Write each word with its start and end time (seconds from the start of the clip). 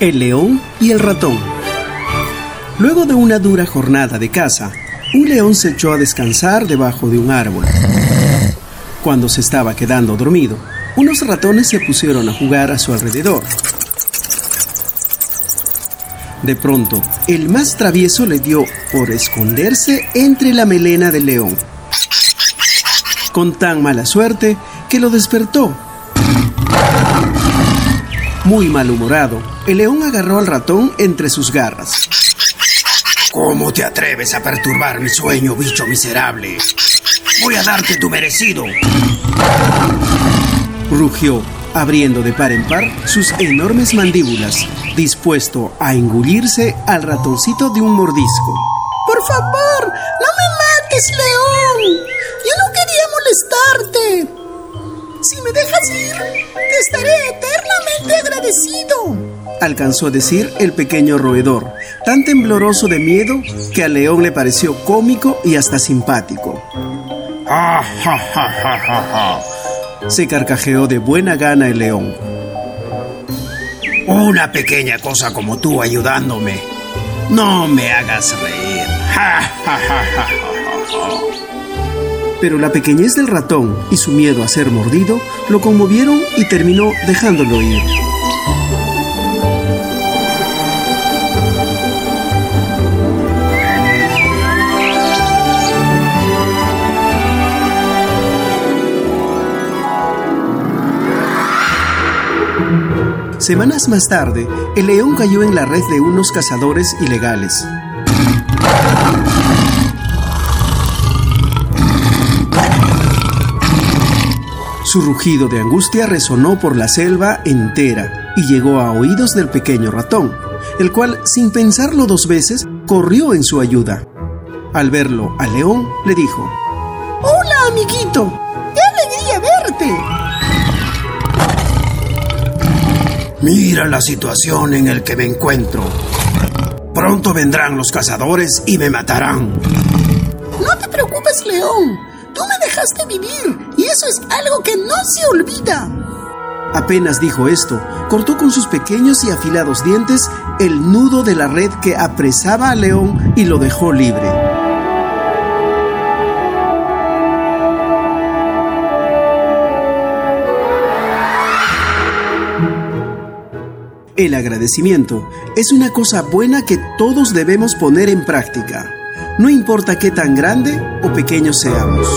El 0.00 0.20
león 0.20 0.60
y 0.78 0.92
el 0.92 1.00
ratón. 1.00 1.36
Luego 2.78 3.04
de 3.04 3.14
una 3.14 3.40
dura 3.40 3.66
jornada 3.66 4.16
de 4.16 4.28
caza, 4.28 4.70
un 5.12 5.28
león 5.28 5.56
se 5.56 5.70
echó 5.70 5.92
a 5.92 5.96
descansar 5.96 6.68
debajo 6.68 7.08
de 7.08 7.18
un 7.18 7.32
árbol. 7.32 7.64
Cuando 9.02 9.28
se 9.28 9.40
estaba 9.40 9.74
quedando 9.74 10.16
dormido, 10.16 10.56
unos 10.94 11.26
ratones 11.26 11.66
se 11.66 11.80
pusieron 11.80 12.28
a 12.28 12.32
jugar 12.32 12.70
a 12.70 12.78
su 12.78 12.92
alrededor. 12.92 13.42
De 16.44 16.54
pronto, 16.54 17.02
el 17.26 17.48
más 17.48 17.76
travieso 17.76 18.24
le 18.24 18.38
dio 18.38 18.64
por 18.92 19.10
esconderse 19.10 20.08
entre 20.14 20.54
la 20.54 20.64
melena 20.64 21.10
del 21.10 21.26
león. 21.26 21.56
Con 23.32 23.58
tan 23.58 23.82
mala 23.82 24.06
suerte 24.06 24.56
que 24.88 25.00
lo 25.00 25.10
despertó. 25.10 25.76
Muy 28.48 28.70
malhumorado, 28.70 29.42
el 29.66 29.76
león 29.76 30.02
agarró 30.02 30.38
al 30.38 30.46
ratón 30.46 30.94
entre 30.96 31.28
sus 31.28 31.52
garras. 31.52 32.08
¿Cómo 33.30 33.74
te 33.74 33.84
atreves 33.84 34.32
a 34.32 34.42
perturbar 34.42 35.00
mi 35.00 35.10
sueño, 35.10 35.54
bicho 35.54 35.86
miserable? 35.86 36.56
Voy 37.42 37.56
a 37.56 37.62
darte 37.62 37.98
tu 37.98 38.08
merecido. 38.08 38.64
Rugió, 40.90 41.42
abriendo 41.74 42.22
de 42.22 42.32
par 42.32 42.52
en 42.52 42.66
par 42.66 42.84
sus 43.06 43.32
enormes 43.38 43.92
mandíbulas, 43.92 44.66
dispuesto 44.96 45.76
a 45.78 45.92
engullirse 45.92 46.74
al 46.86 47.02
ratoncito 47.02 47.68
de 47.68 47.82
un 47.82 47.92
mordisco. 47.92 48.54
Por 49.08 49.26
favor, 49.26 49.84
no 49.84 50.28
me 50.38 50.46
mates, 50.88 51.10
león. 51.10 52.06
Yo 52.46 52.52
no 52.56 52.72
quería 52.72 53.04
molestarte. 53.12 54.38
Si 55.20 55.38
me 55.42 55.52
dejas 55.52 55.90
ir, 55.90 56.16
te 56.54 56.78
estaré 56.78 57.38
Alcanzó 59.60 60.06
a 60.06 60.10
decir 60.10 60.50
el 60.58 60.72
pequeño 60.72 61.18
roedor, 61.18 61.72
tan 62.04 62.24
tembloroso 62.24 62.86
de 62.86 62.98
miedo 62.98 63.42
que 63.74 63.84
al 63.84 63.94
león 63.94 64.22
le 64.22 64.32
pareció 64.32 64.74
cómico 64.84 65.40
y 65.44 65.56
hasta 65.56 65.78
simpático. 65.78 66.62
¡Ja, 67.46 67.82
ja, 67.82 68.18
ja, 68.18 68.50
ja, 68.50 68.78
ja, 68.78 69.40
ja! 70.00 70.10
Se 70.10 70.28
carcajeó 70.28 70.86
de 70.86 70.98
buena 70.98 71.36
gana 71.36 71.68
el 71.68 71.78
león. 71.78 72.14
Una 74.06 74.50
pequeña 74.52 74.98
cosa 74.98 75.32
como 75.34 75.58
tú 75.58 75.82
ayudándome. 75.82 76.60
No 77.30 77.66
me 77.68 77.92
hagas 77.92 78.34
reír. 78.40 78.86
¡Ja, 79.12 79.40
ja, 79.64 79.78
ja, 79.78 80.04
ja, 80.16 80.22
ja! 80.22 80.48
Pero 82.40 82.56
la 82.56 82.70
pequeñez 82.70 83.16
del 83.16 83.26
ratón 83.26 83.76
y 83.90 83.96
su 83.96 84.12
miedo 84.12 84.44
a 84.44 84.48
ser 84.48 84.70
mordido 84.70 85.20
lo 85.48 85.60
conmovieron 85.60 86.20
y 86.36 86.44
terminó 86.48 86.92
dejándolo 87.06 87.60
ir. 87.60 87.82
Semanas 103.38 103.88
más 103.88 104.08
tarde, 104.08 104.48
el 104.74 104.88
león 104.88 105.14
cayó 105.14 105.44
en 105.44 105.54
la 105.54 105.64
red 105.64 105.82
de 105.92 106.00
unos 106.00 106.32
cazadores 106.32 106.96
ilegales. 107.00 107.64
Su 114.84 115.02
rugido 115.02 115.46
de 115.46 115.60
angustia 115.60 116.06
resonó 116.06 116.58
por 116.58 116.74
la 116.74 116.88
selva 116.88 117.40
entera 117.44 118.32
y 118.36 118.42
llegó 118.52 118.80
a 118.80 118.90
oídos 118.90 119.34
del 119.34 119.48
pequeño 119.48 119.92
ratón, 119.92 120.34
el 120.80 120.90
cual, 120.90 121.20
sin 121.24 121.52
pensarlo 121.52 122.06
dos 122.06 122.26
veces, 122.26 122.66
corrió 122.86 123.34
en 123.34 123.44
su 123.44 123.60
ayuda. 123.60 124.02
Al 124.74 124.90
verlo 124.90 125.36
al 125.38 125.52
león, 125.52 125.88
le 126.06 126.14
dijo, 126.16 126.50
Hola, 127.22 127.68
amiguito. 127.70 128.32
¡Qué 128.74 128.80
alegría 128.80 129.40
verte! 129.40 130.37
Mira 133.40 133.86
la 133.86 134.00
situación 134.00 134.74
en 134.74 134.86
la 134.92 135.04
que 135.04 135.14
me 135.14 135.24
encuentro. 135.24 135.84
Pronto 136.92 137.32
vendrán 137.32 137.76
los 137.76 137.92
cazadores 137.92 138.64
y 138.66 138.78
me 138.78 138.90
matarán. 138.90 139.52
No 139.52 140.76
te 140.80 140.88
preocupes, 140.88 141.46
león. 141.46 141.96
Tú 142.34 142.42
me 142.42 142.66
dejaste 142.66 143.06
vivir 143.06 143.58
y 143.76 143.84
eso 143.84 144.06
es 144.08 144.20
algo 144.28 144.60
que 144.64 144.76
no 144.76 144.94
se 145.04 145.24
olvida. 145.26 145.88
Apenas 146.74 147.20
dijo 147.20 147.46
esto, 147.46 147.80
cortó 148.08 148.36
con 148.36 148.50
sus 148.50 148.66
pequeños 148.66 149.22
y 149.22 149.30
afilados 149.30 149.84
dientes 149.84 150.28
el 150.58 150.90
nudo 150.90 151.22
de 151.22 151.36
la 151.36 151.46
red 151.46 151.70
que 151.80 151.96
apresaba 151.96 152.70
al 152.70 152.80
león 152.80 153.34
y 153.36 153.44
lo 153.44 153.58
dejó 153.58 153.92
libre. 153.92 154.47
El 164.18 164.34
agradecimiento 164.34 165.30
es 165.54 165.70
una 165.70 165.92
cosa 165.92 166.22
buena 166.22 166.62
que 166.62 166.76
todos 166.98 167.32
debemos 167.32 167.76
poner 167.76 168.08
en 168.08 168.24
práctica, 168.24 168.92
no 169.38 169.48
importa 169.48 169.96
qué 169.96 170.10
tan 170.10 170.34
grande 170.34 170.76
o 171.04 171.12
pequeño 171.12 171.52
seamos. 171.52 172.08